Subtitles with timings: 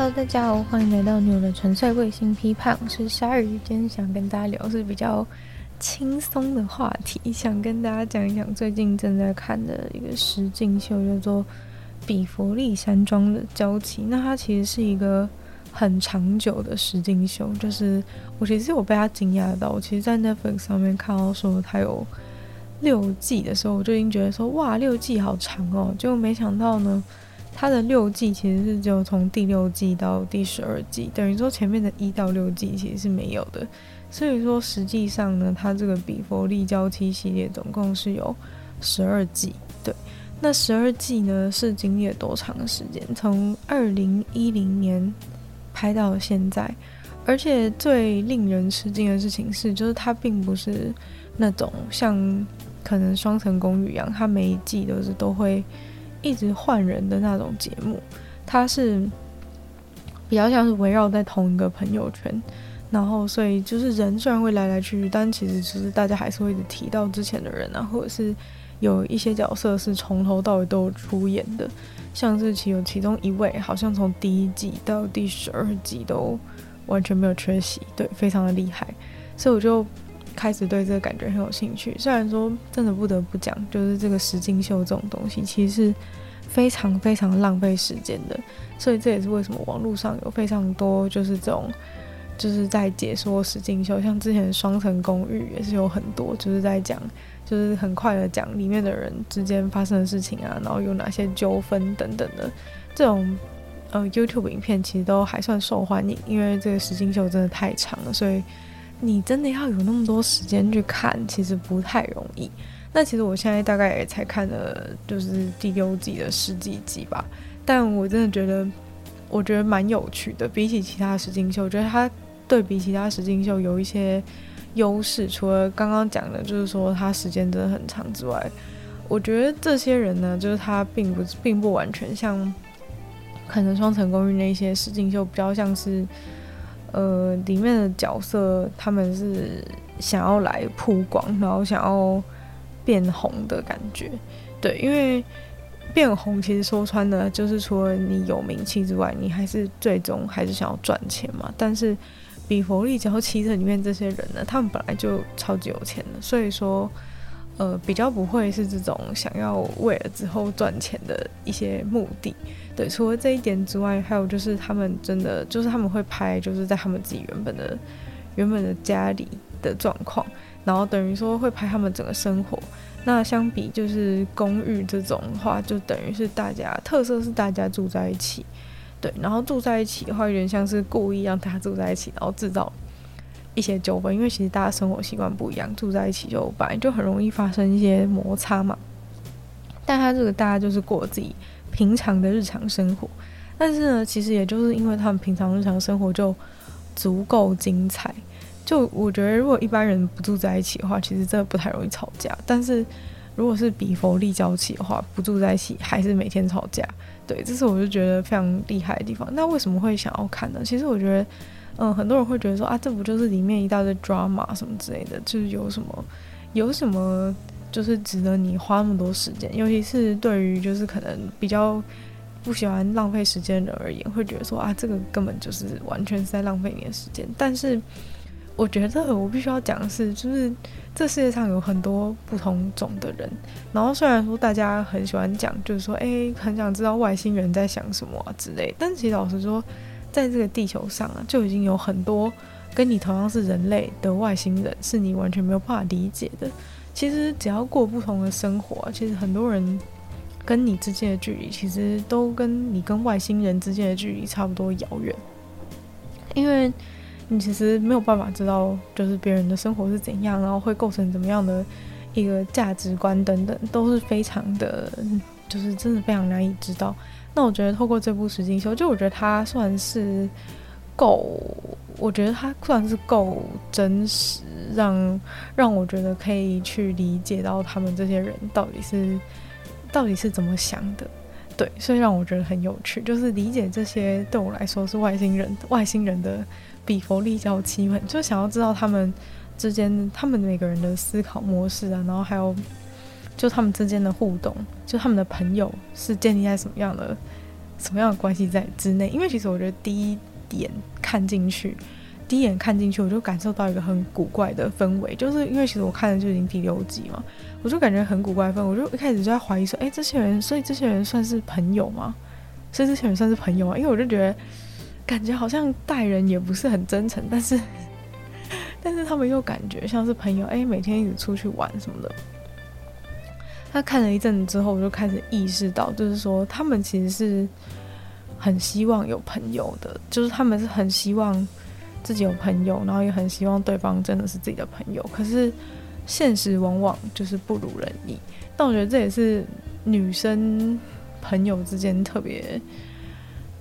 [0.00, 3.60] Hello，大家好，欢迎来到牛的纯粹卫星批判，我是鲨鱼。
[3.62, 5.26] 今天想跟大家聊是比较
[5.78, 11.42] 轻松的话题，想跟大家讲一讲最近正在看的一个实境秀，叫做
[12.06, 14.00] 《比佛利山庄的娇妻》。
[14.08, 15.28] 那它其实是一个
[15.70, 18.02] 很长久的实境秀，就是
[18.38, 19.68] 我其实有被它惊讶到。
[19.68, 22.06] 我其实，在 Netflix 上面看到说它有
[22.80, 27.04] 六季的时候，我就已经觉得说哇，六季好长哦，结果没想到呢。
[27.52, 33.66] 它的六季其实是只有从第六季到第十二季，等于说前面的一到六季其实是没有的。
[34.10, 38.34] 所以说实际上呢，它这个比佛利娇妻系列总共是有
[38.80, 39.52] 十二季。
[39.84, 39.94] 对，
[40.40, 43.02] 那十二季呢是经历了多长时间？
[43.14, 45.12] 从二零一零年
[45.74, 46.74] 拍到现在，
[47.26, 50.92] 而且最令人吃惊的事情是，就是它并不是
[51.36, 52.46] 那种像
[52.82, 55.62] 可能双层公寓一样，它每一季都是都会。
[56.22, 58.00] 一直换人的那种节目，
[58.46, 59.00] 它是
[60.28, 62.42] 比较像是围绕在同一个朋友圈，
[62.90, 68.34] 然后所以就是人虽然会来来去去，但其实就是大家还是会一直提到之前的人啊，或者是
[68.80, 71.68] 有一些角色是从头到尾都有出演的，
[72.14, 76.38] 像是其有其中一位好像从第一季到第十二季都
[76.86, 78.86] 完全没有缺席，对，非常的厉害，
[79.36, 79.84] 所以我就。
[80.36, 85.94] 开始对这个感觉很有兴趣，虽然说真的不得不讲，就是这个实境秀这种东西其实是
[86.48, 88.38] 非常非常浪费时间的，
[88.78, 91.70] 所以这也是为什么网络上有非常多就是这种
[92.38, 97.00] 就是在解说实境秀，像之前双层公寓也是有很多就是在讲，
[97.44, 102.50] 就是很快的讲里面的人之间发生的事情啊，然后有哪些纠纷等等的
[102.94, 103.36] 这种
[103.90, 108.42] 呃 YouTube 影片其实都还算受欢迎，因为这个实境秀真的太长了，所以。
[109.00, 112.50] 你真的要有那么多时间去看，其实不太容易。
[112.92, 117.24] 那其实我现在大概也才看了，就是第六季的十几集吧。
[117.64, 118.66] 但我真的觉得，
[119.28, 120.46] 我觉得蛮有趣的。
[120.46, 122.10] 比起其他实境秀，我觉得它
[122.46, 124.22] 对比其他实境秀有一些
[124.74, 125.26] 优势。
[125.28, 128.50] 除了刚刚讲的，就是说它时间真的很长之外，
[129.08, 132.52] 我觉得这些人呢，就是他并不并不完全像
[133.48, 136.06] 可能双层公寓那些实境秀，比较像是。
[136.92, 139.64] 呃，里面的角色他们是
[139.98, 142.22] 想要来曝光，然后想要
[142.84, 144.10] 变红的感觉，
[144.60, 145.24] 对，因为
[145.94, 151.52] 变红其实说穿了就是除了你有名气之外，你还是最终还是想要赚钱嘛。
[151.56, 151.96] 但是
[152.46, 156.90] 比佛利娇妻这里面这些人呢，他们本来就超级有钱的，所以说。
[157.60, 162.34] 呃，比较不会是这种想要为了之后赚钱的一些目的，
[162.74, 162.88] 对。
[162.88, 167.76] 除了这一点之外，还有就是他们真的就是他们会拍，就是在他们自己原本的
[168.36, 169.28] 原本的家里
[169.60, 170.24] 的状况，
[170.64, 172.58] 然后等于说会拍他们整个生活。
[173.04, 178.42] 那相比就是公寓这种的话，就等于是大家特色是大家住在一起，
[179.02, 179.12] 对。
[179.20, 182.72] 然后住在一起的话，有点像是故意让大家住在一起，然后制造。
[183.54, 188.78] 一些纠纷，因为其实大家生活习惯不一样，住在一起就本来就很容易发生一些摩擦嘛。
[189.84, 191.34] 但他这个大家就是过自己
[191.72, 193.08] 平常的日常生活，
[193.58, 196.32] 但是呢，其实也就是因为他们平常日常生活就
[196.94, 198.14] 足够精彩。
[198.64, 202.36] 就我觉得，如果一般人不住在一起的话，其实真的不太容易吵架。
[202.46, 202.86] 但是
[203.34, 206.86] 如果是比佛利娇妻的话，不住在一起还是每天吵架。
[207.26, 209.28] 对，这是我就觉得非常厉害的地方。
[209.32, 210.60] 那为什么会想要看呢？
[210.64, 211.26] 其实我觉得。
[211.82, 216.04] 嗯，很多人会觉得说啊，这不就是里面一大堆 drama 什么之类的，就是有什么
[216.52, 217.34] 有什么
[217.72, 221.82] 就是值得你花那么多时间，尤其是对于就是可能比较
[222.44, 227.26] 不喜欢浪费时间的人而言，会觉得说啊，这个根本就是完全是在浪费你的时间。
[227.38, 227.80] 但是
[228.56, 230.52] 我觉得我必须要讲的是，就是
[230.94, 233.26] 这世界上有很多不同种的人，
[233.72, 239.64] 然后虽然说大家很喜欢讲，就是说诶，很想知道外星人在想什么啊之类，但其实老实说。
[240.12, 242.32] 在这个地球上啊，就已经有很多
[242.74, 246.50] 跟你同样是人类的外星人，是你完全没有办法理解的。
[246.92, 249.78] 其实只要过不同的生活，其实很多人
[250.44, 255.14] 跟你之间的距离，其实都跟你跟外星人之间的距离差不多遥远。
[256.34, 256.72] 因为
[257.28, 261.64] 你其实没有办法知道，就是别人的生活是怎样，然后会构成怎么样的
[262.12, 264.92] 一个价值观等等，都是非常的，
[265.50, 266.96] 就是真的非常难以知道。
[267.34, 270.28] 那我觉得透过这部实境秀，就我觉得它算是
[270.96, 271.38] 够，
[271.98, 274.40] 我觉得它算是够真实，
[274.74, 275.20] 让
[275.54, 279.18] 让我觉得可以去理解到他们这些人到底是
[279.92, 281.08] 到底是怎么想的，
[281.56, 286.44] 对，所以让我觉得很有趣，就是理解这些对我来说是外星人外星人的
[286.84, 289.12] 比佛利娇妻们，就想要知道他们
[289.56, 292.54] 之间他们每个人的思考模式啊，然后还有。
[293.40, 294.54] 就他们之间的互动，
[294.84, 297.16] 就他们的朋友是建立在什么样的
[297.78, 299.08] 什么样的关系在之内？
[299.08, 300.18] 因为其实我觉得第一
[300.50, 300.70] 眼
[301.00, 301.74] 看进去，
[302.28, 307.24] 第一眼看进去，我就感受到一个很古怪的氛围，就是因为其实我看的就已经第六集嘛，
[307.62, 312.14] 我就感觉很古怪的氛围，我就一开始就在怀疑说，哎，这些人，所以这些人算是朋友吗？
[312.70, 313.78] 所以这些人算是朋友吗？
[313.78, 314.36] 因为我就觉得
[315.06, 317.58] 感觉好像待人也不是很真诚，但是
[318.82, 322.14] 但是他们又感觉像是朋友，哎，每天一直出去玩什么的。
[323.72, 327.48] 他看了一阵子之后，我就开始意识到，就是说他们其实是
[328.36, 331.46] 很希望有朋友的，就是他们是很希望
[332.02, 335.08] 自己有朋友，然后也很希望对方真的是自己的朋友。
[335.12, 335.52] 可是
[336.04, 338.18] 现实往往就是不如人意。
[338.56, 339.44] 但我觉得这也是
[339.84, 340.76] 女生
[341.22, 342.60] 朋友之间特别，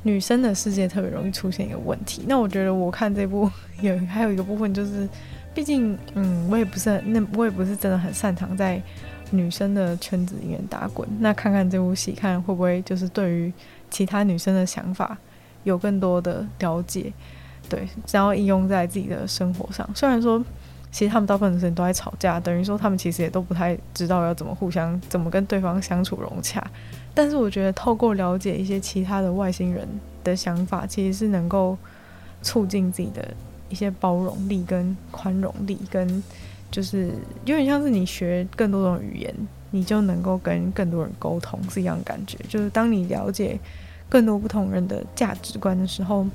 [0.01, 2.23] 女生的世界特别容易出现一个问题。
[2.27, 3.47] 那我觉得我看这部
[3.81, 5.07] 有还有一个部分就是，
[5.53, 8.81] 毕竟嗯，我也不是很那我也不是真的很擅长在。
[9.31, 13.51] 女生的圈子里面打滚，那看看这部戏，看会不会就是对于
[13.89, 15.17] 其他女生的想法
[15.63, 17.11] 有更多的了解，
[17.69, 19.87] 对，然后应用在自己的生活上。
[19.95, 20.43] 虽然说，
[20.91, 26.65] 其实他们大部分的时间都在吵架，等于说他们其实也都不太知道要怎么互相怎么跟对方相处融洽。
[27.13, 29.87] 但是我觉得透过了解一些其他的外星人
[30.23, 31.77] 的想法，其实是能够
[32.41, 33.33] 促进自己的
[33.69, 36.23] 一些包容力跟宽容力跟。
[36.71, 37.07] 就是
[37.45, 39.33] 有点像是你学更多种语言，
[39.71, 42.37] 你就能够跟更多人沟通是一样的感觉。
[42.47, 43.59] 就是当你了解
[44.07, 46.27] 更多不同人的价值观的时候，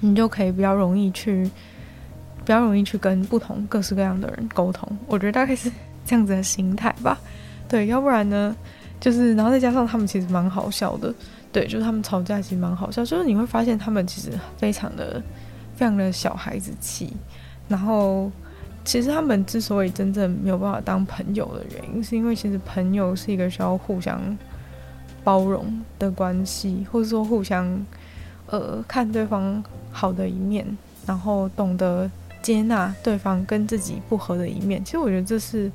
[0.00, 1.44] 你就可以比较容易去，
[2.38, 4.88] 比较容易去跟不同各式各样的人沟通。
[5.06, 5.70] 我觉得大概是
[6.04, 7.18] 这样子的心态吧。
[7.68, 8.56] 对，要不然呢，
[9.00, 11.14] 就是然后再加上他们其实蛮好笑的。
[11.52, 15.22] 对，就是他们吵架其实蛮好笑，就是你会发现他们其实非常的、
[15.74, 17.12] 非常的小孩子气，
[17.68, 18.30] 然后。
[18.86, 24.38] 其实他们之所以真正没有办法当朋友的原因，是因为其实朋友是一个需要互相
[25.24, 27.84] 包容的关系，或者说互相
[28.46, 30.64] 呃看对方好的一面，
[31.04, 32.08] 然后懂得
[32.40, 34.84] 接纳对方跟自己不合的一面。
[34.84, 35.68] 其实我觉得这是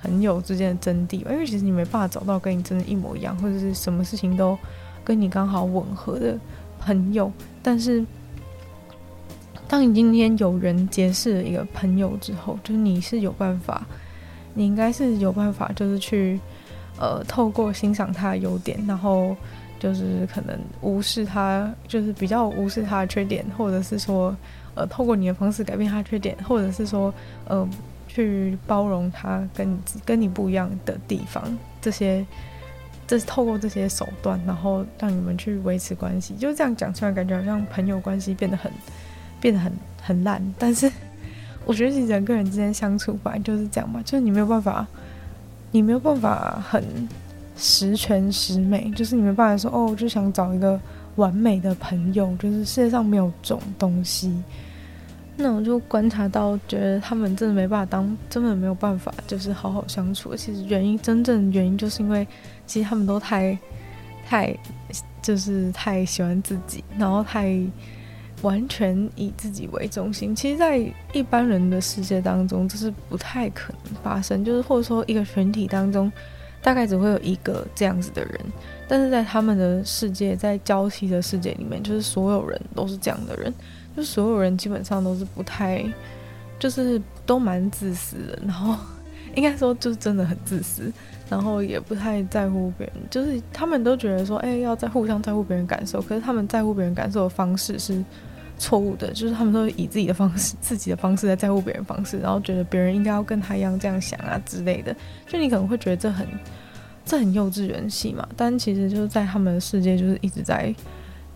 [0.00, 4.58] 朋友之间的真谛吧，因为其实你没办法找到跟你真的一模一样，或者是什么事情都
[5.04, 6.38] 跟你刚好吻合的
[6.80, 7.30] 朋友，
[7.62, 8.02] 但是。
[9.70, 13.86] 当你今天有人结识一个朋友之后，就是你是有办法，
[14.52, 16.40] 你应该是有办法，就是去，
[16.98, 19.36] 呃，透过欣赏他的优点，然后
[19.78, 24.36] 就是可能无视他，就是比较无视他的缺点，或者是说，
[24.74, 27.14] 呃，透过你的方式改变他的缺点，或者是说，
[27.46, 27.68] 呃，
[28.08, 31.44] 去包容他跟跟你不一样的地方，
[31.80, 32.26] 这些，
[33.06, 38.68] 这是透过这些手段，然后让你们去维持关系，就这样讲出来，感觉好像朋友关系变得很。
[39.40, 39.72] 变得很
[40.02, 40.90] 很烂，但是
[41.64, 44.86] 我觉得其实人跟人之间相处本来就是这样嘛，就是你没有办法，
[45.70, 46.84] 你没有办法很
[47.56, 50.80] 十全十美，就是你没办法说哦，我就想找一个
[51.16, 54.34] 完美的朋友，就是世界上没有这种东西。
[55.36, 60.34] 那我就观察到，觉得他们真的没办法当，真的没有办法，就是好好相处。
[60.34, 62.26] 其实原因，真正原因就是因为
[62.66, 63.56] 其实他们都太
[64.26, 64.54] 太
[65.22, 67.58] 就是太喜欢自己，然后太。
[68.42, 70.78] 完全以自己为中心，其实，在
[71.12, 74.44] 一般人的世界当中，这是不太可能发生。
[74.44, 76.10] 就是或者说，一个群体当中，
[76.62, 78.40] 大概只会有一个这样子的人。
[78.88, 83.52] 但是在他们的世界，在娇妻的世界里面，就是所有人都是这样的人，
[83.96, 85.84] 就所有人基本上都是不太，
[86.58, 88.38] 就是都蛮自私的。
[88.46, 88.74] 然后
[89.34, 90.90] 应该说，就是真的很自私，
[91.28, 92.96] 然后也不太在乎别人。
[93.10, 96.00] 就是他们都觉得说，哎，要在互相在乎别人感受。
[96.00, 98.02] 可是他们在乎别人感受的方式是。
[98.60, 104.94] 错误的，就是他们都以自己的方式、自己的方式在在乎别人方式，然后觉得别人应该要跟他一样这样想啊之类的。
[105.26, 106.26] 就你可能会觉得这很、
[107.06, 110.74] 这很幼稚园戏嘛，但其实就是在他们的世界，就是一直在、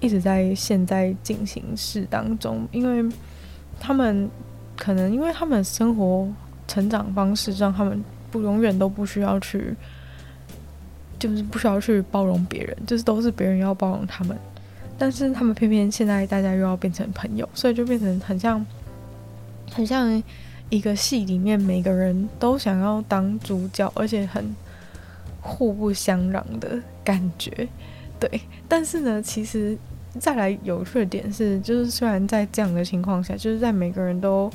[0.00, 3.11] 一直在现在进行式当中，因为
[3.81, 4.28] 他们
[4.76, 6.28] 可能因为他们生活
[6.69, 9.75] 成长方式让他们不永远都不需要去，
[11.19, 14.37] 就是不需要去包容别人，就是都是别人要包容他们。
[14.99, 18.65] 但是他们偏偏现在大家又要变成朋友，所以就变成很像，
[19.71, 20.23] 很像
[20.71, 24.55] 一个戏里面每个人都想要当主角，而且很
[25.41, 27.69] 互不相让的感觉。
[28.19, 29.77] 对，但是呢，其实
[30.19, 34.51] 再来有趣的点是，就是虽然在这样的情况下，就是在每个人都。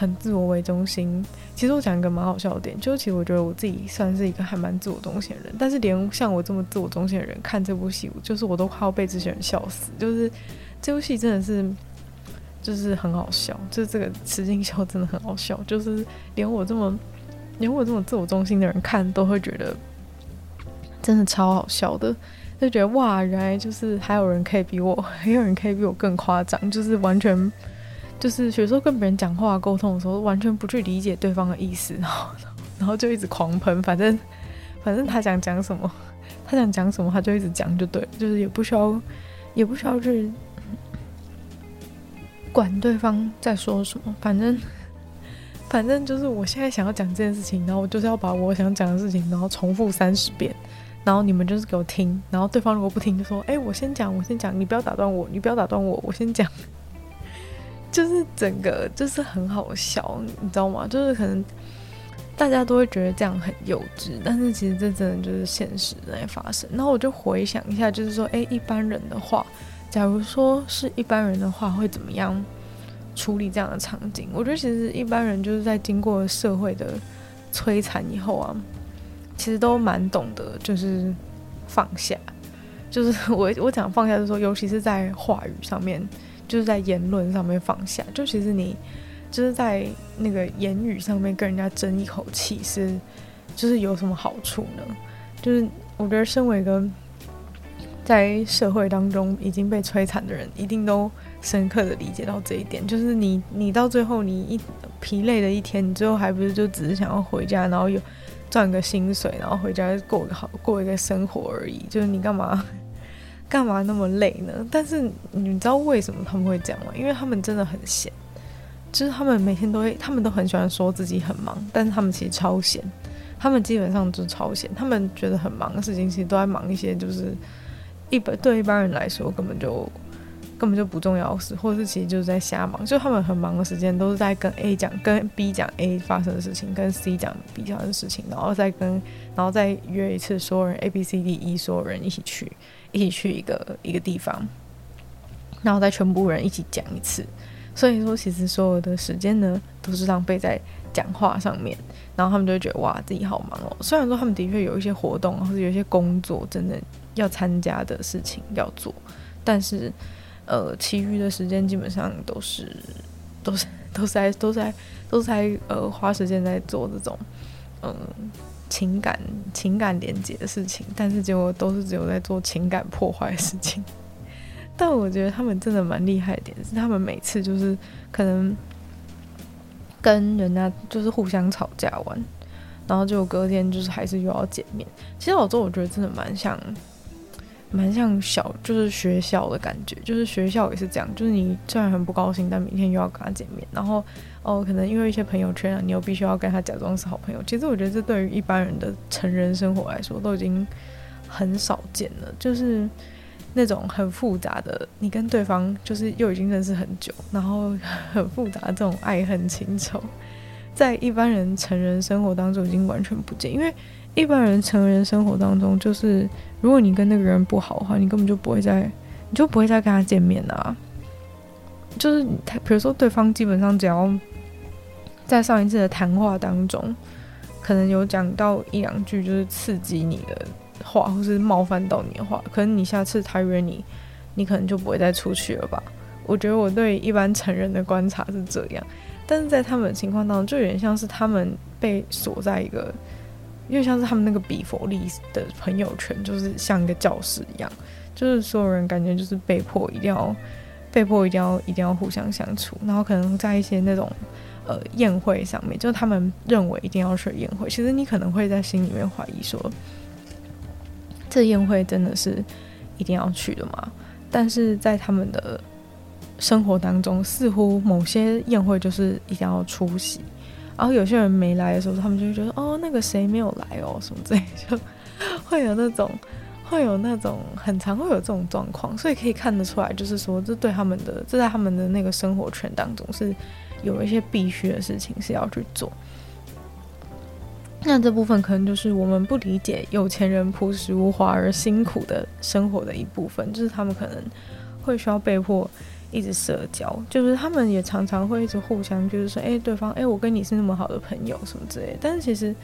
[0.00, 1.22] 很自我为中心。
[1.54, 9.92] 其实我讲一个蛮好笑的点，就其实我觉得我自己算是一个还蛮自我中心的人，但是连像我这么自我中心的人看这部戏，就是我都快要被这些人笑死。
[9.98, 10.30] 就是
[10.80, 11.70] 这部戏真的是，
[12.62, 16.04] 就是很好笑，就是这个实境秀真的很好笑，就是
[16.34, 16.98] 连我这么
[17.58, 19.76] 连我这么自我中心的人看都会觉得
[21.02, 22.16] 真的超好笑的。
[22.60, 27.50] 就觉得哇，原来就是还有人可以比我， 还有人可以比我更夸张，就是完全
[28.20, 32.30] 就是有时候跟别人讲话沟通的时候，完全不去理解对方的意思，然后
[32.78, 34.16] 然后就一直狂喷，反正
[34.84, 35.90] 反正他想讲什么，
[36.46, 39.00] 他想讲什么他就一直讲就对，就是也不需要
[39.54, 40.30] 也不需要去
[42.52, 44.56] 管对方在说什么，反正
[45.68, 50.54] 反正就是我现在想要讲这件事情，然后我就是要把我想讲的事情，然后重复三十遍。
[51.02, 56.46] 然后你们就是给我听，然后对方如果不听，就说：“哎，我先讲，我先讲，你不要打断我，你不要打断我，我先讲。”
[57.90, 60.86] 就是整个就是很好笑，你知道吗？
[60.88, 61.44] 就是可能
[62.36, 66.68] 大家都会觉得这样很幼稚，但是其实这真的就是现实在发生。
[66.72, 69.44] 然后我就回想一下，就是说，哎，一般人的话，
[69.90, 72.42] 假如说是一般人的话，会怎么样
[73.14, 74.28] 处理这样的场景？
[74.32, 76.94] 我觉得其实一般人就是在经过社会的
[77.52, 78.56] 摧残以后啊。
[79.36, 81.10] 其实都蛮懂得，就是
[81.66, 82.14] 放下，
[82.90, 86.06] 就是我我讲放下，就是说，尤其是在话语上面，
[86.50, 88.02] 就是在言论上面放下。
[88.12, 88.76] 就其实你
[89.30, 89.86] 就是在
[90.18, 92.92] 那个言语上面跟人家争一口气，是
[93.54, 94.82] 就是有什么好处呢？
[95.40, 95.64] 就是
[95.96, 96.82] 我觉得，身为一个
[98.04, 101.08] 在社会当中已经被摧残的人，一定都
[101.40, 102.84] 深刻的理解到这一点。
[102.84, 104.60] 就是你你到最后，你一
[104.98, 108.00] 疲累的一天，你最后还不是就只是想要回家，然后有。
[108.50, 111.86] 赚个薪水，然后回家过个好过一个生活而已。
[111.88, 112.66] 就是你干嘛
[113.50, 114.66] 干嘛那么累呢？
[114.70, 116.92] 但是你知道为什么他们会这样吗？
[116.96, 118.10] 因为他们真的很闲，
[118.90, 122.82] 就是他们每天都会，他们都很喜欢说自己很忙，但是他们其实超闲。
[123.38, 127.34] 他们基本上就是超闲，他们觉得很忙的事情，其实都在忙一些，就是
[128.08, 129.86] 一般对一般人来说根本就。
[130.58, 139.00] 根本就不重要事，或是其实就是在瞎忙，就他们很忙的时间都是在跟 A 讲、跟 B 讲 A 发生的事情，跟 C 讲 B 发生的事情，然后再跟，
[139.34, 142.52] 然后再约一次所有人 A、B、C、D、E 所有人一起去，
[142.92, 144.46] 一起去一个一个地方，
[145.62, 147.24] 然后再全部人一起讲一次。
[147.74, 150.60] 所以说，其实所有的时间呢，都是浪费在
[150.92, 151.76] 讲话上面，
[152.16, 153.76] 然后他们就会觉得哇，自己好忙哦。
[153.80, 156.78] 虽然说他们的确有一些活动，或者有一些工作真的
[157.14, 158.94] 要参加的事情要做，
[159.44, 159.92] 但是。
[160.46, 162.76] 呃，其余的时间基本上都是
[163.40, 164.74] 都是都是在都是在
[165.08, 167.16] 都是在呃花时间在做这种
[167.82, 167.94] 嗯、
[168.70, 169.20] 情感
[169.52, 173.84] 情感连接的事情，但是结果都是只有在做情感破坏的事情。
[174.78, 177.76] 但我觉得他们真的蛮厉害的点是，他们每次就是
[178.10, 178.56] 可能
[180.00, 182.24] 跟人家就是互相吵架完，
[182.86, 184.88] 然后就隔天就是还是又要见面。
[185.18, 186.58] 其实我做我觉得真的蛮像。
[187.72, 194.04] 蛮像小，就是学校的感觉，就是学校也是这样，就是你虽然很不高兴，但明天又要跟他见面，然后
[194.42, 197.40] 哦，可能因为一些朋友圈啊，你又必须要跟他假装是好朋友。
[197.46, 200.66] 其实我觉得这对于一般人的成人生活来说，都已经
[201.28, 202.88] 很少见了，就是
[203.54, 207.72] 那种很复杂的，你跟对方就是又已经认识很久，然后
[208.12, 210.02] 很复杂的这种爱恨情仇，
[210.74, 213.72] 在一般人成人生活当中已经完全不见，因为。
[214.16, 216.28] 一般人成人生活当中，就是
[216.60, 218.82] 如果你跟那个人不好的话，你根本就不会再，
[219.30, 220.76] 你就不会再跟他见面啊。
[221.98, 224.08] 就是他，比如说对方基本上只要
[225.26, 226.94] 在上一次的谈话当中，
[227.60, 230.46] 可能有讲到一两句就是刺激你的
[230.84, 233.84] 话，或是冒犯到你的话，可能你下次他约你，
[234.34, 235.82] 你可能就不会再出去了吧。
[236.26, 238.86] 我觉得我对一般成人的观察是这样，
[239.26, 242.94] 但是在他们的情况当中，就有点像是他们被锁在一个。
[243.70, 245.00] 因为像是他们那个比佛利
[245.32, 247.72] 的朋友圈，就是像一个教室一样，
[248.14, 250.34] 就是所有人感觉就是被迫一定要，
[250.90, 254.10] 被迫一定要一定要互相相处，然后可能在一些那种
[254.66, 259.70] 呃宴会上面，就他们认为一定要去宴会，其实你可能会在心里面怀疑说，
[261.28, 262.44] 这宴会真的是
[262.98, 263.92] 一定要去的吗？
[264.30, 265.60] 但是在他们的
[266.38, 270.20] 生活当中，似乎某些宴会就是一定要出席。
[270.80, 274.80] 然后有些人没来的时候，他们就会觉得哦，那个谁没有来哦，什么之类，就
[275.44, 276.10] 会有那种，
[276.64, 283.36] 会有那种很常会有这种状况，所以可以看得出来，就是说这对他们的，这在他们的那个生活圈当中是
[283.82, 285.92] 有一些必须的事情是要去做。
[287.82, 294.16] 那这部分可能就是我们不理解有钱人朴实无华而辛苦的生活的一部分，就是他们可能
[294.80, 295.70] 会需要被迫。
[296.10, 301.96] 一直社交，就是他们也常常会一直互相，就是说，哎、对方，哎、我跟你是那么好的朋友，什么之类。
[302.00, 302.54] 但是其实，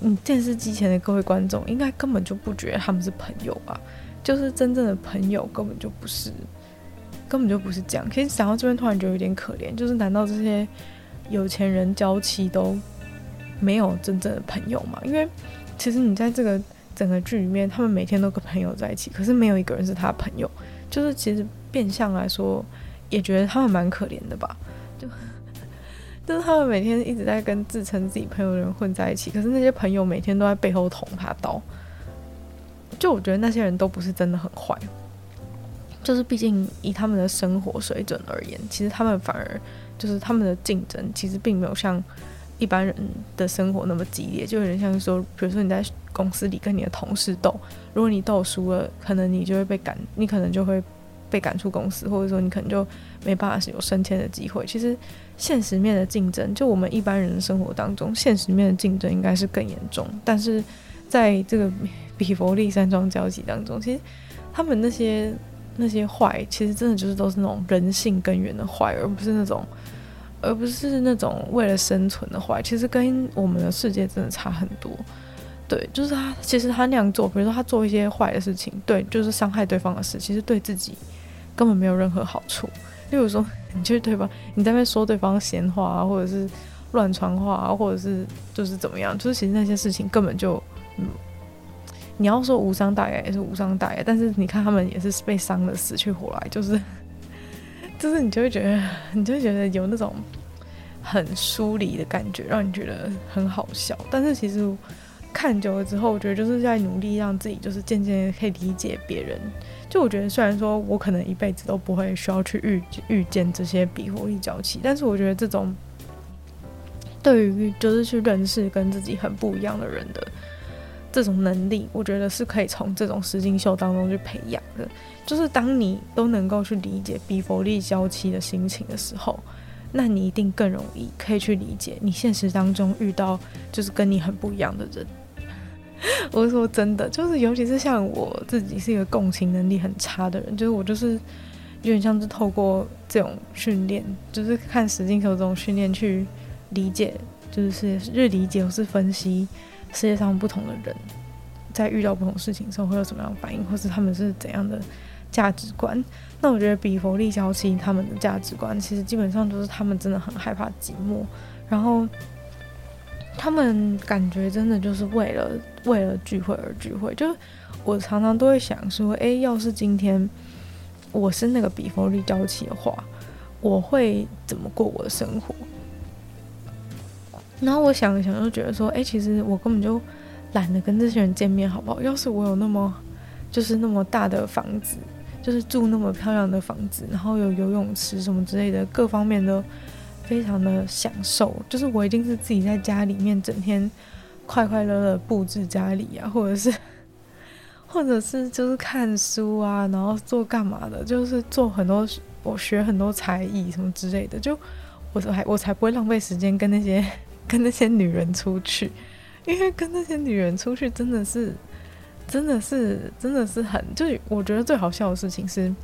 [0.00, 3.80] 嗯，电视机前的各位观众应该根本就不觉得他们是朋友吧？
[4.22, 6.30] 就是真正的朋友根本就不是，
[7.28, 8.08] 根本就不是这样。
[8.10, 10.66] 其实想到这边，突然觉得有点可怜，就是难道这些
[11.28, 12.78] 有钱人娇妻都
[13.58, 15.00] 没有真正的朋友吗？
[15.04, 15.28] 因为
[15.76, 16.60] 其实你在这个
[16.94, 20.50] 整个剧里面，他们每天都跟朋友在一起，可是没有一个人是他朋友。
[20.90, 22.64] 就是其实变相来说，
[23.08, 24.56] 也觉得他们蛮可怜的吧。
[24.98, 25.08] 就
[26.26, 31.60] 就是他们每天一直在跟自称自己朋友的人混在一起，可是那些朋友每天都在背后捅他刀。
[32.98, 34.76] 就我觉得那些人都不是真的很坏，
[36.02, 39.60] 就是毕竟以他们的生活水准而言，其实他们反而
[39.98, 42.02] 就是他们的竞争其实并没有像。
[42.58, 42.94] 一般人
[43.38, 47.58] 的生活那么激烈，就有点像说，比如说你在公司里跟你的同事斗，
[47.94, 50.78] 如果你斗输了，可能你就会被赶，你可能就会
[51.30, 52.86] 被赶出公司，或者说你可能就
[53.24, 54.66] 没办法有升迁的机会。
[54.66, 54.96] 其实
[55.36, 60.06] 现实面的竞争，就我们一般人的生活当中，现实面的竞争应该是更严重。
[60.24, 60.62] 但是
[61.08, 61.70] 在这个
[62.18, 64.00] 比佛利山庄交集当中，其实
[64.52, 65.32] 他们那些
[65.76, 69.64] 那些坏，其实真的就是都是那种人性根源的坏，而不是那种。
[70.42, 74.90] 而不是那种为了生存的坏，其实跟我们的世界真的差很多。
[75.68, 80.94] 对，就是他，其实他那样做，比如说他做一些坏的事情，对，就是伤害对方的事，其实对自己
[81.60, 82.66] 根本没有任何好处。
[83.10, 86.48] 例如说，你就对方，你在那边说对方闲话啊，或者是
[86.92, 88.24] 乱传话啊，或者是
[88.54, 90.62] 就是怎么样，就是其实那些事情根本就，
[90.96, 91.04] 嗯，
[92.16, 96.80] 你要说无伤大雅也是无伤大雅，但是你看他们也是被伤的死去活来，就是。
[97.98, 100.14] 就是你就会觉得，你就会觉得有那种
[101.02, 103.94] 很疏离的感觉，让你觉得很好笑。
[104.10, 104.74] 但是其实
[105.34, 109.38] 看久了之后，我觉得就是在努力让自己，就是渐渐可以理解别人。
[109.90, 115.74] 就我觉得，虽然说我可能一辈子都不会需要去遇遇见这些比佛利娇妻，但是我觉得这种
[117.22, 120.26] 对于就是去认识跟自己很不一样的人的。
[121.12, 124.88] 这种能力，我觉得是可以从这种实境秀当中去培养的。
[125.26, 129.36] 就是当你都能够去理解比佛利娇妻的心情的时候，
[129.90, 133.36] 那你一定更容易可以去理解你现实当中遇到
[133.72, 135.04] 就是跟你很不一样的人。
[136.32, 141.12] 我说真的，就是尤其是像我自己是一个共情能力很差的人，就是我就是
[141.82, 146.26] 有点像是透过这种训练，就是看实境秀这种训练去
[146.70, 147.14] 理解，
[147.50, 149.46] 就是日理解或是分析。
[149.92, 150.94] 世界上不同的人，
[151.72, 154.80] 在遇到不同事情的时候会有什么样的反应，或是他们是怎样的
[155.32, 156.00] 价值观？
[156.40, 161.24] 那我觉得比佛利娇妻他们的价值观，其实基本上都是他们真的很害怕寂寞，
[161.68, 162.06] 然后
[163.36, 165.50] 他们感觉真的就是为了
[165.84, 167.14] 为了聚会而聚会。
[167.14, 167.38] 就是
[167.84, 170.28] 我常常都会想说，哎，要是今天
[171.12, 172.92] 我是那个比佛利娇妻的话，
[173.60, 175.54] 我会怎么过我的生活？
[177.60, 180.00] 然后我想一想，就觉得说，哎，其实我根本就
[180.52, 182.00] 懒得跟这些人见面，好不好？
[182.00, 182.94] 要是我有那么，
[183.50, 184.96] 就是那么大的房子，
[185.42, 189.62] 就是住那么漂亮的房子，然后有游泳池什么之类的，各方面都
[190.30, 191.52] 非常的享受。
[191.68, 193.90] 就是我一定是自己在家里面整天
[194.46, 196.72] 快快乐乐布置家里啊，或者是，
[197.88, 202.06] 或者是就是看书啊，然后做干嘛的，就是做很多，
[202.44, 204.38] 我学很多才艺什么之类的。
[204.38, 204.56] 就
[205.12, 207.04] 我还我才不会浪费时间跟那些。
[207.48, 208.92] 跟那些女人出去，
[209.44, 211.52] 因为跟那些女人出去真的是，
[212.28, 215.74] 真的是，真的是很，就我觉得最好笑的事情是，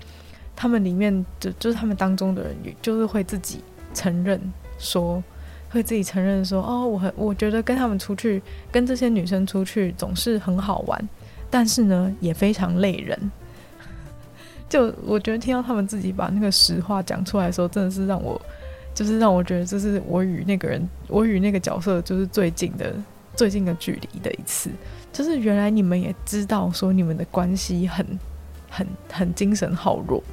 [0.55, 3.65] 他们里面就就是他们当中的人，就是会自己
[3.97, 4.39] 承认
[4.79, 5.25] 说，
[5.71, 11.09] 会自己承认说，哦，我很我觉得跟他们出去，跟这些女生出去总是很好玩，
[11.51, 13.33] 但是呢，也非常累人。
[14.69, 18.41] 就我觉得听到他们自己把那个实话讲出来的时候，真的是让我。
[18.97, 22.95] 就是让我觉得这是我与那个人，我与那个角色就是最近的
[23.35, 24.71] 最近的距离的一次。
[25.13, 28.07] 就是原来你们也知道说你们的关系很
[28.71, 30.25] 很很精神好弱，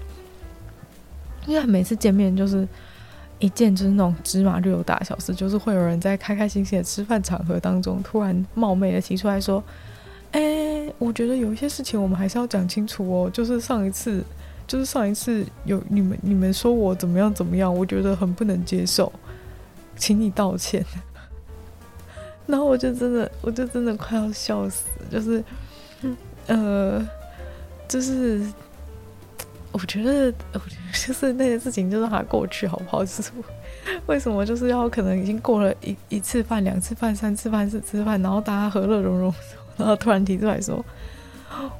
[1.45, 2.65] 因为每次见面就是
[3.43, 9.61] 一件就是那种芝麻绿油大小事，就是会有人在开开心心的吃饭场合当中突然冒昧的提出来说
[10.31, 14.23] ：“哎、我觉得有一些事情我们还是要讲清楚哦。”就是上一次。
[14.65, 19.11] 就是上一次有你们，你们说我怎么样怎么样，我觉得很不能接受，
[19.97, 20.83] 请你道歉。
[22.47, 25.43] 然后我就真的，我就真的快要笑死，就是，
[26.47, 27.05] 呃，
[27.89, 28.41] 就是，
[29.73, 33.03] 我觉得，我觉得就是 那些事情就让它过去好不好？
[33.03, 33.31] 就 是
[34.05, 39.33] 为什么就是要可能已经过了一一次饭、两次饭、三次饭、四次饭，然后大家和乐融融，
[39.75, 40.83] 然后突然提出来说。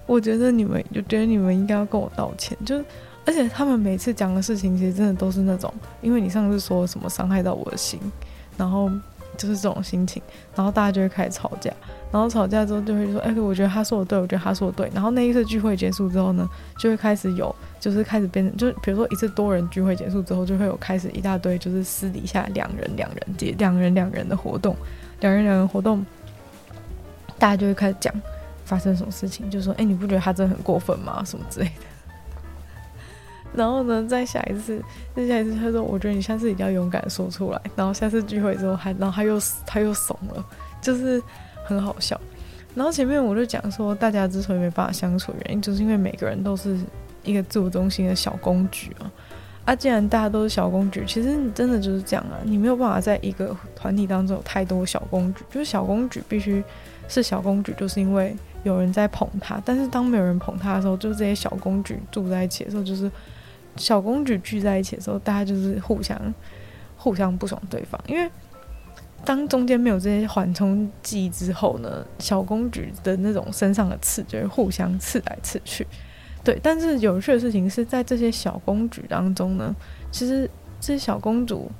[0.05, 2.85] 我觉得你们，就觉得你们应该要跟我道歉，就是，
[3.25, 7.99] 而且他们每次讲的事情，其实真的都是那种，因为你上次说什么伤害到我的心，
[8.55, 8.91] 然后
[9.37, 10.21] 就是这种心情，
[10.55, 11.71] 然后大家就会开始吵架，
[12.11, 24.75] 然后吵架之后就会说，哎，我觉得他说的对，我觉得他说的对，然后那一次聚会结束之后呢，就会开始有，就是开始变成，就比如说一次多人聚会结束之后，就会有开始一大堆，就是私底下两人两人结两人两人的活动，
[25.19, 26.05] 两人两人活动，
[27.37, 28.13] 大家就会开始讲。
[28.65, 31.21] 发生什么事情，就说：“哎、你不觉得他真的很过分吗？
[31.25, 31.71] 什么之类的。”
[33.53, 34.81] 然后呢，再下一次，
[35.15, 40.45] 再下一次，他说：“我觉得你下次一定要勇敢说出来。”然后下次聚会之后还，然后他又他又怂了，
[40.81, 41.21] 就是
[41.63, 42.19] 很好笑。
[42.75, 46.77] 然后前面我就讲说，大家之所以没办法相处，原因就是因为每个人都是
[47.23, 49.11] 一个自我中心的小公举啊。
[49.65, 56.61] 啊，既然大家都是小公举，其实你真的就是这样啊，你没有办法在一个团体当中有太多小公举，就是小公举必须
[57.07, 59.61] 是小公举，就是因为有人在捧他。
[59.63, 63.09] 但是当没有人捧他的时候，就这些小公举住在一起的时候，就是
[63.75, 66.19] 小公举聚在一起的时候，大家就是互相
[66.97, 68.29] 互相不爽对方，因为。
[69.25, 75.87] 当中间没有这些缓冲剂之后呢，小公举的那种身上的刺就会互相刺来刺去，
[76.43, 76.59] 对。
[76.61, 79.73] 但是有趣的事情是在这些小公举当中呢，
[80.11, 80.45] 其实
[80.81, 81.71] 这些小公主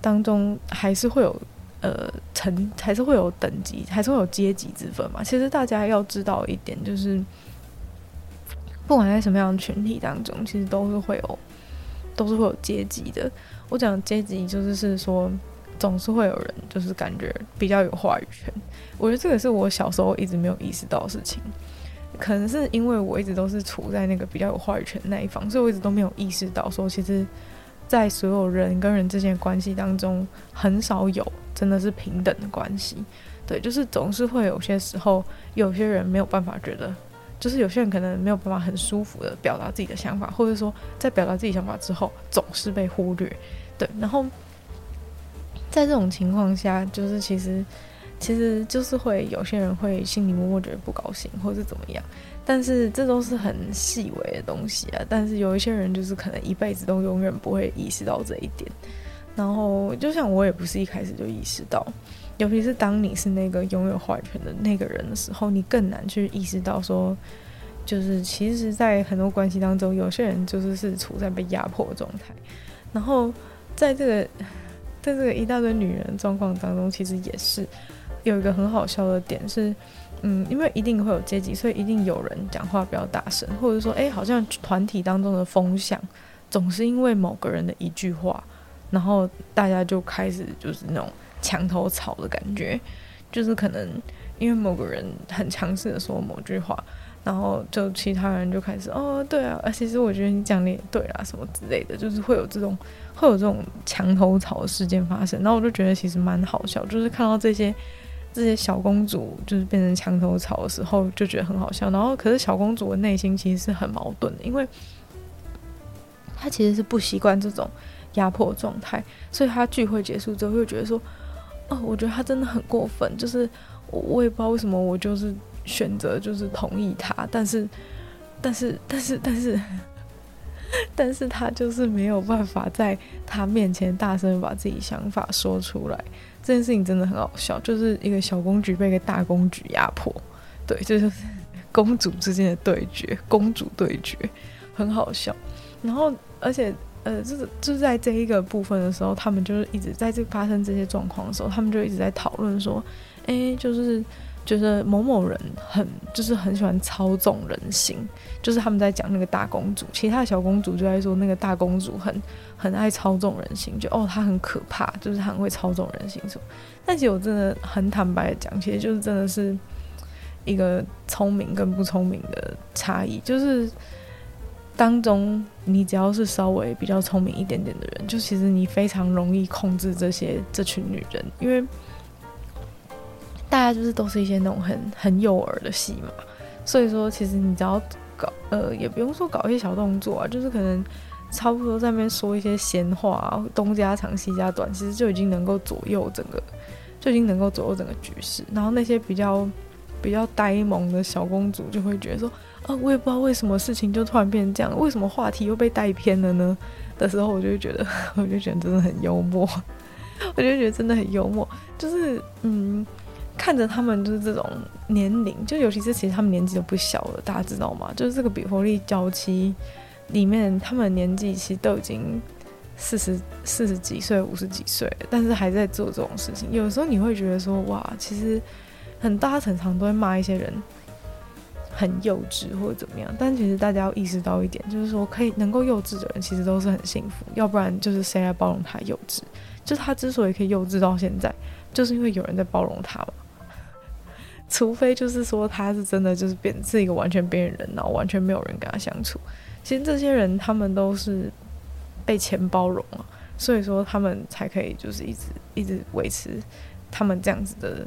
[0.00, 1.34] 当中还是会有
[1.80, 5.20] 呃层，还是会有等级，还是会有阶级之分嘛。
[5.24, 7.20] 其实大家要知道一点，就是
[8.88, 11.38] 不管在什么样的群体当中，其实都是会有，
[12.16, 13.30] 都是会有阶级的。
[13.68, 15.30] 我讲阶级就是是说。
[15.78, 18.52] 总是会有人就是感觉比较有话语权，
[18.98, 21.40] 我觉得这个是我小时候一直没有意识到的事情，
[22.18, 27.24] 可能是因为我一直都是处在那个比较有话语权那一方，所以我一直都没有意识到说，其实，
[27.86, 31.24] 在所有人跟人之间的关系当中，很少有
[31.54, 32.96] 真的是平等的关系。
[33.46, 35.24] 对，就是总是会有些时候，
[35.54, 36.92] 有些人没有办法觉得，
[37.38, 43.30] 就是有些人可能没有办法很舒服的表达自己的想法，或者说在表达自己想法之后，总是被忽略。
[43.76, 44.24] 对，然后。
[45.70, 47.62] 在这种情况下，就是其实，
[48.18, 52.02] 其实就是会有些人会心里默默觉得不高兴，或者是怎么样。
[52.42, 55.04] 但是这都是很细微的东西啊。
[55.10, 58.68] 但是有一些人就是可能一辈子都永远不会意识到这一点。
[59.36, 61.86] 然后就像我也不是一开始就意识到，
[62.38, 67.16] 尤其是当你是那个拥有话语权的那个人的时候，你更难去意识到说，
[67.84, 72.34] 就是其实，在很多关系当中，有些人就是是处在被压迫的状态。
[72.92, 73.32] 然后
[73.76, 74.28] 在这个。
[75.00, 77.66] 在这个一大堆女人状况当中，其实也是
[78.24, 79.74] 有一个很好笑的点是，
[80.22, 85.98] 嗯，因为一定会有阶级，所以一定有人讲话比较大声，或者说，哎，好像团体当中的风向
[86.50, 88.42] 总是因为某个人的一句话，
[88.90, 91.08] 然后大家就开始就是那种
[91.40, 92.80] 墙头草的感觉，
[93.30, 93.88] 就是可能
[94.38, 96.82] 因为某个人很强势的说某句话。
[97.24, 102.78] 然后就其他人就开始哦，对啊，其实我觉得你讲的也对啊，什么之类的，就是会有这种
[103.14, 105.42] 会有这种墙头草的事件发生。
[105.42, 107.74] 然后我就觉得其实蛮好笑，就是看到这些
[108.32, 111.90] 这些小公主就是变成墙头草的时候，就觉得很好笑。
[111.90, 114.66] 然后可是小公主的内心其实是很矛盾的，因为
[116.34, 117.68] 她其实是不习惯这种
[118.14, 120.98] 压迫状态，所以她聚会结束之后会觉得说，
[121.68, 123.48] 哦，我觉得他真的很过分，就是
[123.90, 125.34] 我我也不知道为什么我就是。
[125.64, 127.68] 选择就是同意他，但是，
[128.40, 129.60] 但是，但是，但是，
[130.96, 136.04] 但是他就是没有办法在他面前大声把自己想法说出来。
[136.42, 140.10] 这件事情真的很好笑，就是一个小公举被一个大公举压迫，
[140.66, 141.22] 对，这就是
[141.70, 144.16] 公主之间的对决，公主对决，
[144.74, 145.36] 很好笑。
[145.82, 146.72] 然后，而且，
[147.08, 152.82] 呃，就是就是在这一个部分的时候，他们就是一直在这发生这些状况的时候，他们就一直在讨论说，
[153.26, 154.04] 哎，就是。
[154.48, 157.98] 觉得某某人很就是很喜欢操纵人心，
[158.40, 162.22] 就是他们在讲那个大公主，其他小公主就在说那个大公主很
[162.56, 166.46] 很爱操纵人心，就哦她很可怕，就是很会操纵人心什么。
[166.86, 169.54] 但其实我真的很坦白的讲，其实就是真的是
[170.46, 173.70] 一个聪明跟不聪明的差异，就是
[174.78, 181.62] 当中你只要是稍微比较聪明一点点的人，就其实你非常容易控制这些这群女人，因为。
[183.50, 186.10] 大家就是都是一些那种很很诱饵的戏嘛，
[186.66, 187.80] 所以说其实你只要
[188.14, 190.84] 搞呃，也不用说搞一些小动作啊，就是可能
[191.32, 196.42] 差不多在那边说一些闲话啊，东家长西家短，其实就已经能够左右整个，
[197.00, 198.44] 就已经能够左右整个局势。
[198.52, 199.48] 然后那些比较
[200.02, 202.30] 比较呆萌的小公主就会觉得说，
[202.68, 206.56] 啊，我也不知道为什么事情就突然变成这样，为什么话题又被带偏了呢？
[206.96, 209.48] 的时候，我就会觉得， 我就觉得真的很幽默，
[210.36, 212.86] 我就觉得真的很幽默，就是嗯。
[213.40, 214.44] 看着他们就是这种
[214.88, 217.92] 年龄，就尤其是其实他们年纪都不小了，大家知道吗？
[217.94, 219.54] 就是这个比佛利娇妻
[220.08, 222.20] 里面，他们年纪其实都已经
[222.76, 226.50] 四十四十几岁、五十几岁，但是还在做这种事情。
[226.50, 228.42] 有时候你会觉得说，哇，其实
[228.98, 230.52] 很大常常都会骂一些人
[231.78, 239.20] 很幼稚或者怎么样，但其实大家要意识到一点，就是说可以能够幼稚的人，其实都是很幸福，要不然就是谁来包容他幼稚？
[239.64, 241.32] 就他之所以可以幼稚到现在，
[241.72, 243.12] 就是因为有人在包容他嘛。
[244.48, 249.20] 除非就是说他是真的就是变是一个完全边缘人，然后完全没有人跟他相处。
[249.62, 251.30] 其实这些人他们都是
[252.04, 256.42] 被钱包容了，所以说他们才可以就是一直一直维持
[256.90, 257.86] 他们这样子的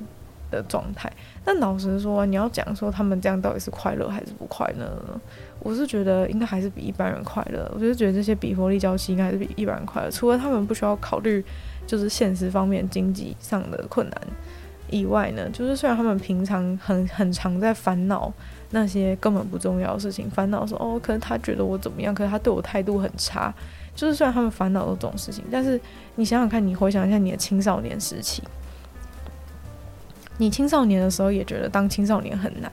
[0.51, 1.11] 的状态。
[1.43, 5.19] 但老实说，你要讲说他们这样到底是快乐还是不快乐呢？
[5.59, 7.71] 我是觉得应该还是比一般人快乐。
[7.73, 11.43] 我就觉得这些比佛利娇妻应该还是比一般人快乐，除了他们不需要考虑
[11.87, 14.21] 就是现实方面经济上的困难。
[14.89, 18.31] 以外呢，就是虽然他们平常很很常在烦恼
[18.71, 23.53] 那些根本不重要的事情，烦恼说哦，可能他觉得我怎么样，可是他对我态度很差。
[23.95, 25.79] 就是虽然他们烦恼的这种事情，但是
[26.15, 28.41] 你想想看，你回想一下你的青少年时期，
[30.37, 32.71] 你青少年的时候也觉得当青少年很难，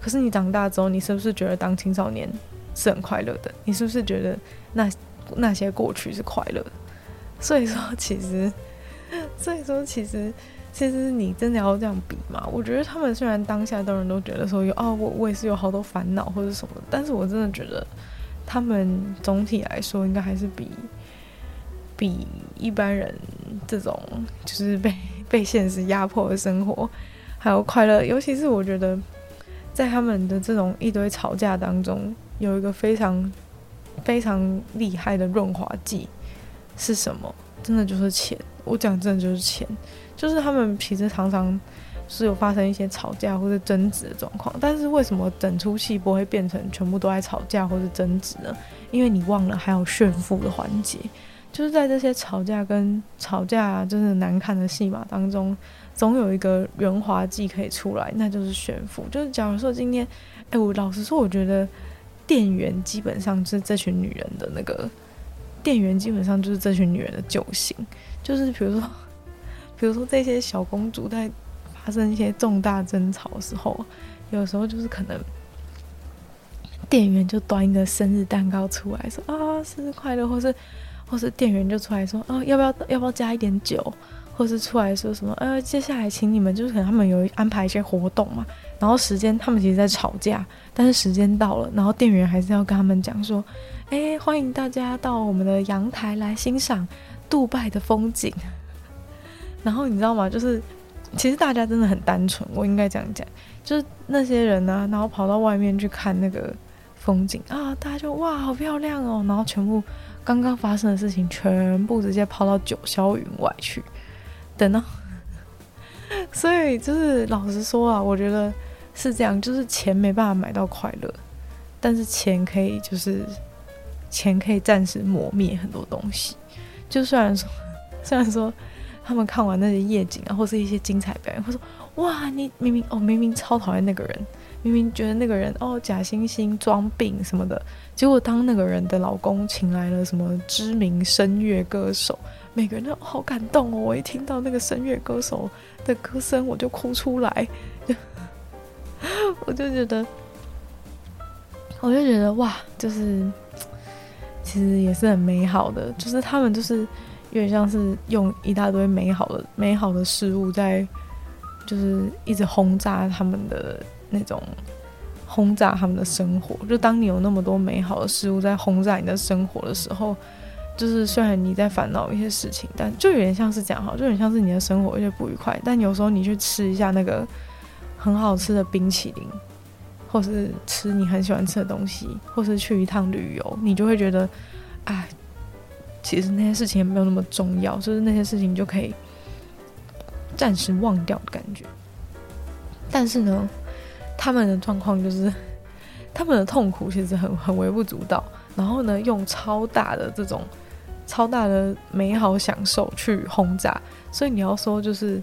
[0.00, 2.28] 可是你长大之后，你是不是觉得当青少年
[2.74, 3.50] 是很快乐的？
[3.64, 4.38] 你是不是觉得
[4.72, 4.90] 那
[5.36, 6.72] 那些过去是快乐的？
[7.40, 8.52] 所以说，其实，
[9.36, 10.32] 所以说，其实。
[10.72, 12.48] 其实你真的要这样比嘛？
[12.52, 17.84] 我觉得他们虽然当下的人都觉得说有哦，我我也是有好多烦恼或者什么，但是我真的觉得
[18.46, 20.70] 他们总体来说应该还是比
[21.96, 22.24] 比
[22.56, 23.12] 一般人
[23.66, 24.00] 这种
[24.44, 24.94] 就是被
[25.30, 26.90] 被现实压迫的生活
[27.38, 28.04] 还有快乐。
[28.04, 28.98] 尤其是我觉得
[29.72, 33.32] 在他们的这种一堆吵架当中，有一个非常
[34.04, 36.06] 非常厉害的润滑剂
[36.76, 37.34] 是什么？
[37.62, 38.36] 真的就是钱。
[38.64, 39.66] 我讲真的就是钱。
[40.16, 41.58] 就是他们其实常常
[42.06, 48.54] 是有发生一些吵架或者争执的状况，但是为什么整出戏不会变成全部都在吵架或者争执呢？
[48.90, 50.98] 因为你忘了还有炫富的环节，
[51.52, 55.56] 就是在这些吵架跟吵架真的难看的戏码当中，
[55.94, 59.04] 总有一个圆滑剂可以出来，那就是炫富。
[59.10, 60.06] 就是假如说今天，
[60.50, 61.68] 哎，我老实说，我觉得
[62.26, 64.88] 店员基本上是这群女人的那个
[65.62, 67.76] 店员，基本上就是这群女人的救星，
[68.22, 68.88] 就是比如说。
[69.80, 71.30] 比如说这些小公主在
[71.72, 73.82] 发生一些重大争吵的时候，
[74.30, 75.18] 有时候就是可能
[76.86, 80.54] 店员就端一个生日蛋糕出来说啊生日快乐，或是
[81.10, 83.92] 或是店员就出来说哦要不要要不要加一点酒，
[84.36, 88.46] 或是出来说什么呃接下来请你们就是可能他们有安排一些活动嘛，
[88.78, 93.44] 然后时间他们其实在吵架，但是时间到了，然后店员还是要跟他们讲说，
[93.90, 96.86] 哎欢迎大家到我们的阳台来欣赏
[97.28, 98.32] 杜拜的风景。
[99.62, 100.30] 然后你知道吗？
[100.30, 100.62] 就是
[101.16, 103.26] 其实大家真的很单纯，我应该这样讲，
[103.62, 106.54] 就是那些人呢、然后跑到外面去看那个
[106.94, 109.82] 风景啊，大家就哇，好漂亮哦，然后全部
[110.24, 113.82] 刚刚发生的事情全部直接抛到九霄云外去，
[114.56, 114.82] 等到，
[116.32, 118.52] 所以就是老实说啊，我觉得
[118.94, 121.12] 是这样，就是钱没办法买到快乐，
[121.80, 123.24] 但是钱可以就是
[124.10, 126.36] 钱可以暂时磨灭很多东西，
[126.88, 127.48] 就虽然说
[128.02, 128.52] 虽然说。
[129.04, 131.60] 他们看完那些夜景啊，或是一些精彩表演，会说
[131.96, 134.26] ：“哇，你明明哦，明明超讨厌那个人，
[134.62, 137.60] 明明觉得那个人哦假惺惺装病什么的，
[137.96, 142.16] 结果当那个人的老公请来了什么知名声乐歌手，
[142.54, 143.78] 每个人都好感动哦！
[143.78, 145.50] 我一听到那个声乐歌手
[145.84, 147.48] 的歌声，我就哭出来，
[149.46, 150.06] 我就觉得，
[151.80, 153.26] 我就觉得哇，就是
[154.44, 156.86] 其实也是很美好的，就是他们就是。”
[157.30, 160.86] 有点像是用一大堆美好的、美好的事物在，
[161.64, 163.78] 就是一直轰炸他们的
[164.10, 164.42] 那种，
[165.26, 166.56] 轰炸他们的生活。
[166.66, 170.16] 就当你有那么多美好的事物在轰炸你的生活的时候，
[170.76, 175.56] 就是虽然你在烦恼一些事情，但就有点像是这样哈，就有点像是你的生活有点不愉快。
[175.64, 177.24] 但有时候你去吃一下那个
[177.96, 179.24] 很好吃的冰淇淋，
[180.08, 184.28] 或是吃你很喜欢吃的东西，或是去一趟旅游，你就会觉得，
[184.86, 185.06] 哎。
[186.02, 188.94] 其实那些事情也没有那么重要，就是那些事情就可以
[190.36, 191.64] 暂时忘掉的感觉。
[192.90, 193.48] 但是呢，
[194.18, 195.32] 他们的状况就是，
[196.12, 198.24] 他们的痛苦其实很很微不足道，
[198.56, 200.42] 然后呢，用超大的这种
[201.06, 203.80] 超大的美好享受去轰炸。
[204.10, 205.22] 所以你要说就是，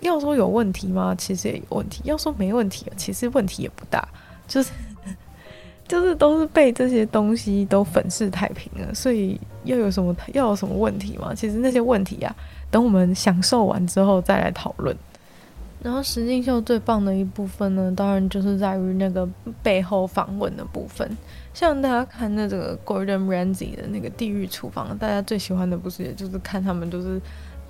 [0.00, 1.14] 要说有问题吗？
[1.16, 2.00] 其实也有问题。
[2.04, 4.06] 要说没问题，其实问题也不大，
[4.48, 4.70] 就是。
[5.88, 11.34] 就是都是被这些东西都粉饰太平了，所以又有什么要有什么问题吗？
[11.34, 12.34] 其实那些问题啊，
[12.70, 14.96] 等我们享受完之后再来讨论。
[15.82, 19.28] 然后实境秀最棒的一部分呢，当然就是在于那个
[19.62, 21.08] 背后访问的部分。
[21.52, 27.20] 像大家看那个 Gordon Ramsay 的那个《地狱厨房》，大家最喜欢的不是也就是看他们就是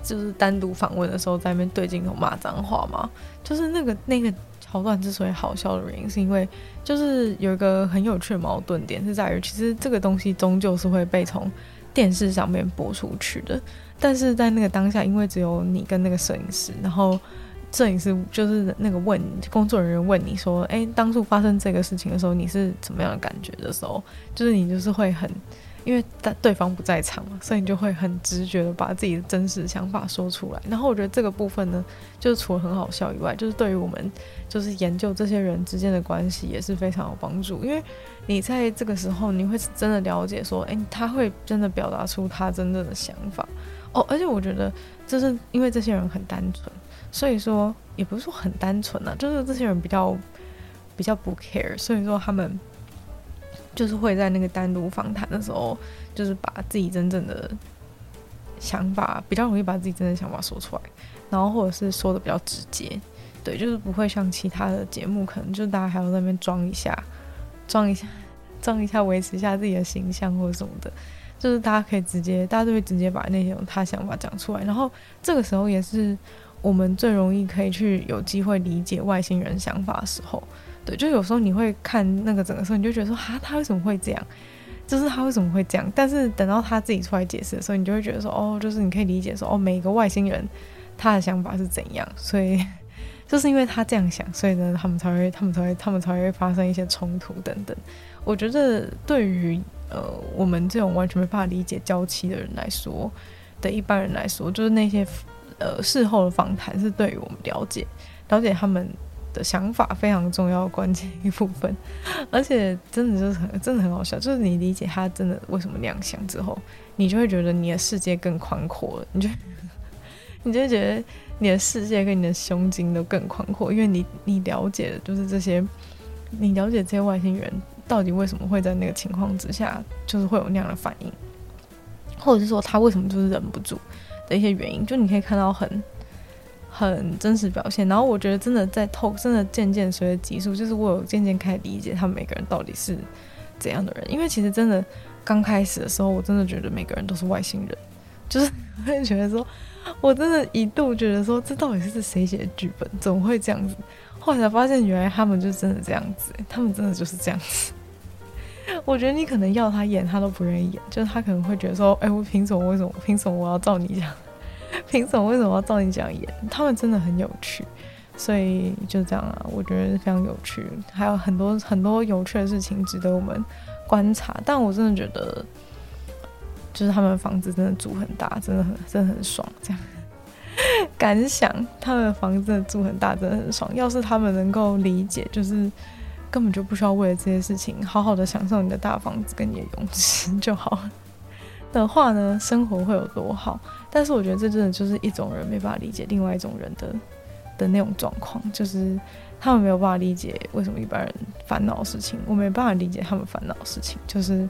[0.01, 3.09] 就是单独访问的时候在那边对镜头骂脏话吗？
[3.43, 4.33] 就是那个那个。
[4.69, 6.45] 桥段之所以好笑的原因，是因为
[6.83, 11.49] 就是有一个很有趣的矛盾点，是在于其实这个东西终究是会被从
[11.97, 13.59] 电视上面播出去的，
[13.99, 17.19] 但是在那个当下，因为只有你跟那个摄影师，然后
[17.71, 24.03] 摄影师就是那个问工作人员问你说：“哎，当初发生这个事情的时候，你是怎么样的感觉的时候？”
[24.35, 25.27] 就是你就是会很，
[25.87, 26.03] 因为
[26.41, 30.61] 对方不在场嘛，所以你就会很直觉的把自己的真实想法说出来。
[30.69, 31.83] 然后我觉得这个部分呢，
[32.19, 34.11] 就是除了很好笑以外，就是对于我们
[34.49, 37.63] 就是研究这些人之间的关系也是非常有帮助。
[37.63, 37.81] 因为
[38.25, 43.47] 你在这个时候，你会真的了解说：“哎，他会真的表达出他真正的想法。”
[43.93, 44.69] 哦，而且我觉得
[45.07, 46.69] 就是因为这些人很单纯。
[47.09, 50.17] 所以说，也不是说很单纯啊，就是这些人比较
[50.97, 52.59] 比较不 care，所以说他们
[53.77, 55.77] 就是会在那个单独访谈的时候，
[56.15, 57.49] 就是把自己真正的
[58.59, 60.81] 想法比较容易把自己真的想法说出来，
[61.29, 62.99] 然后或者是说的比较直接，
[63.43, 66.91] 对，就是不会像其他的节目，可能就大家还要那边装一下，
[67.67, 68.07] 装一下，
[68.59, 70.91] 装一下，维持一下自己的形象或者什么的，
[71.37, 76.17] 就是大家可以直接，大家都会直接把那些他想法讲出来，然后这个时候也是。
[76.63, 80.41] 我们最容易可以去有机会理解外星人想法的时候，
[80.87, 84.27] 对，就有时候你会看那个整个时候，你就觉得说，哈，他为什么会这样？
[84.87, 85.91] 就是他为什么会这样？
[85.93, 90.47] 但是等到他自己出来解释的时候，你就会觉得说，哦，就是你可以理解说，哦，每个外星人
[90.97, 92.65] 他的想法是怎样，所以
[93.27, 97.75] 就是因为他这样想，所以呢，他们才会，他们才会，他们才会发生一些冲突等等。
[98.23, 100.01] 我觉得对于呃
[100.33, 103.11] 我们这种完全没办法理解娇妻的人来说，
[103.59, 105.05] 的一般人来说，就是那些。
[105.59, 107.83] 呃，事后的访谈是对于我们了解、
[108.29, 108.87] 了解他们
[109.37, 111.75] 的想法非常重要关键一部分，
[112.31, 116.57] 而且真的就是很、真的很好笑，就是你理解他真的为什么那样想之后，
[116.95, 119.29] 你就会觉得你的世界更宽阔了，你就
[120.43, 121.03] 你就会觉得
[121.39, 125.63] 你的世界跟你的胸襟都更宽阔，因为你你了解的就是这些，
[126.31, 127.51] 你了解这些外星人
[127.87, 131.11] 到底为什么会在那个情况之下，就是会有那样的反应，
[132.17, 133.79] 或者是说他为什么就是忍不住。
[134.29, 135.81] 的一些原因，就你可以看到很
[136.69, 137.87] 很真实表现。
[137.87, 142.97] 然后我觉得真的在透，真的渐渐随着集数，就是我有渐渐开始理解他们每个人到底是
[143.59, 144.11] 怎样的人。
[144.11, 144.83] 因为其实真的
[145.23, 147.77] 刚开始的时候，我真的觉得每个人都是外星人，
[148.29, 148.51] 就是
[148.85, 149.45] 会觉得说，
[150.01, 152.89] 我真的一度觉得说，这到底是谁写的剧本？
[152.99, 153.75] 怎么会这样子？
[154.19, 157.71] 后来才发现，原来他们就真的这样子，他们真的就是这样子。
[158.83, 160.81] 我觉得你可能要他演，他都不愿意演。
[160.89, 162.67] 就是他可能会觉得说：“哎、我凭什么？
[162.67, 162.93] 为什么？
[163.05, 164.11] 凭什么我要照你这样？
[164.87, 165.25] 凭什么？
[165.25, 167.65] 为什么要照你这样演？”他们真的很有趣，
[168.15, 169.45] 所以就这样啊。
[169.51, 173.43] 我觉得非常有趣，还有很多很多有趣的事情值得我们
[173.87, 174.35] 观察。
[174.45, 175.45] 但我真的觉得，
[176.73, 179.47] 就是他们房子真的住很大，真的很真的很爽。
[179.61, 179.79] 这样
[180.97, 181.49] 感想，
[181.79, 183.69] 他们的房子住很大，真的很爽。
[183.75, 185.71] 要是他们能够理解，就是。
[186.29, 190.77] 根本就不需要为了这些事情好好的享受你的大房子跟你的泳池就好
[191.77, 193.59] 的话呢，生活会有多好？
[193.89, 196.93] 但是我觉得这真的就是一种人没办法理解另外一种人的
[197.57, 198.99] 的那种状况，就是
[199.39, 201.13] 他们没有办法理解为什么一般人
[201.45, 204.47] 烦恼的事情，我没办法理解他们烦恼的事情，就是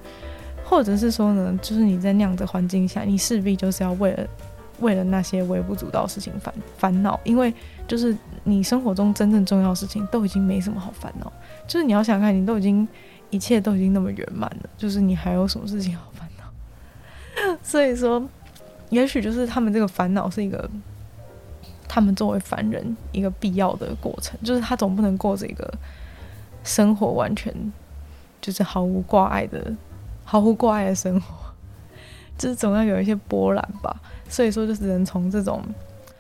[0.66, 4.28] 或者是说呢，就是你在那样的环境下，你势必就是要为了
[4.80, 7.54] 为了那些微不足道的事情烦烦恼，因为
[7.88, 11.32] 就是你生活中真正重要的事情都已经没什么好烦恼。
[11.68, 12.88] 就是你要想看，你都已经
[13.30, 16.12] 一切都已经那么圆满了，就是你还有什么事情好？
[17.64, 18.22] 所以说，
[18.90, 20.70] 也许就是他们这个烦恼是一个
[21.88, 25.72] 他们作为凡人一个必要的过程，就是他总不能过着一个
[26.64, 27.54] 生活完全
[28.42, 29.74] 就是毫无挂碍的、
[30.24, 31.36] 毫无挂碍的生活，
[32.38, 33.96] 就是总要有一些波澜吧。
[34.30, 35.64] 所以说，就只能从这种。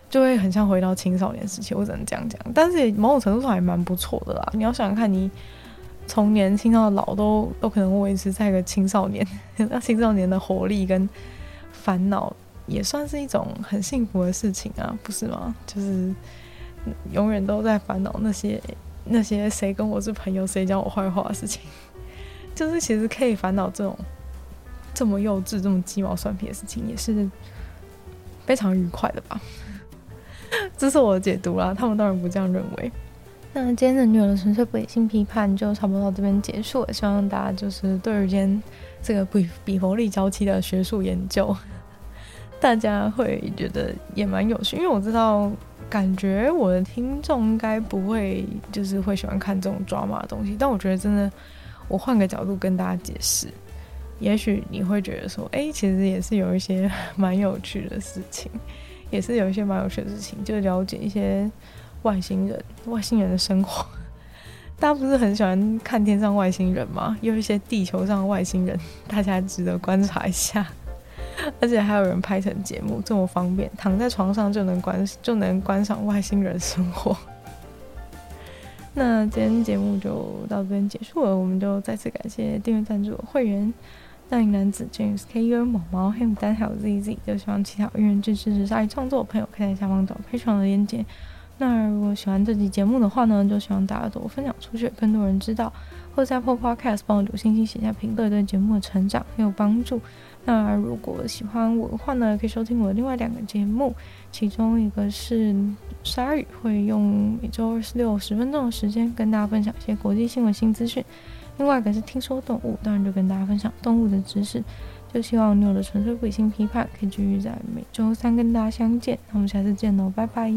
[0.09, 4.49] 就会很像回到青少年时期，我只能这样讲，但是也某种程度上还蛮不错的啦。
[4.53, 5.29] 你要想想看，你
[6.07, 11.07] 从年轻到老都都可能维持在一个青少年， 那青少年的活力跟
[11.71, 12.33] 烦恼，
[12.65, 15.53] 也算是一种很幸福的事情啊，不是吗？
[15.65, 16.13] 就是
[17.11, 18.61] 永远都在烦恼那些
[19.03, 21.61] 那些谁跟我是朋友，谁讲我坏话的事情，
[22.55, 23.97] 就是其实可以烦恼这种
[24.93, 27.29] 这么幼稚、这么鸡毛蒜皮的事情，也是
[28.45, 29.39] 非常愉快的吧。
[30.77, 32.91] 这是我的解读啦，他们当然不这样认为。
[33.63, 38.63] 那今天的女友的纯粹不理性批判就差不多到这边结束了，希望大家就是对于今天
[39.01, 41.55] 这个比比佛利娇妻的学术研究，
[42.61, 45.51] 大家会觉得也蛮有趣，因为我知道，
[45.89, 51.31] 感觉我的听众应该不会就是会喜欢看这种抓马的东西，但我觉得真的，
[51.87, 53.47] 我换个角度跟大家解释，
[54.19, 58.51] 也许你会觉得说，哎、其实也是有一些蛮有趣的事情。
[59.09, 61.49] 也是有一些蛮有趣的事情，就了解一些
[62.07, 63.85] 外星人、外星人的生活。
[64.79, 67.17] 大家不是很喜欢看天上外星人吗？
[67.19, 68.79] 有一些地球上的外星人，
[69.09, 70.65] 大家值得观察一下。
[71.59, 77.15] 而且还有人拍成节目，这么方便，躺在床上就能观就能观赏外星人生活。
[78.93, 83.71] 那今天节目就到这边结束了，我们就再次感谢订阅赞助会员。
[84.29, 91.05] 大龄男子 James K U 毛毛黑牡丹还有 Z Z，就希望其他有愿意支持鲨鱼创作的朋友可以在下方找 Patreon 的链接。
[91.59, 95.73] 那如果喜欢这期节目的话呢，就希望大家多分享出去，更多人知道，
[96.15, 99.99] 或者在 Podcast 帮我留星星写下评论，对节目的成长很有帮助。
[100.45, 103.93] 那如果喜欢我的话呢，可以收听我的另外两个节目，
[104.31, 105.53] 其中一个是
[106.03, 111.03] 鲨鱼会用每周二十六十分钟的时间跟大家分享一些国际新闻新资讯。
[111.57, 114.63] 另外一个是听说动物，当然就跟大家分享动物的知识。
[115.11, 119.17] 就希望你有的纯粹不理性批判可以继续在每周三跟大家相见。
[119.29, 120.53] 那我们下次见喽，拜拜。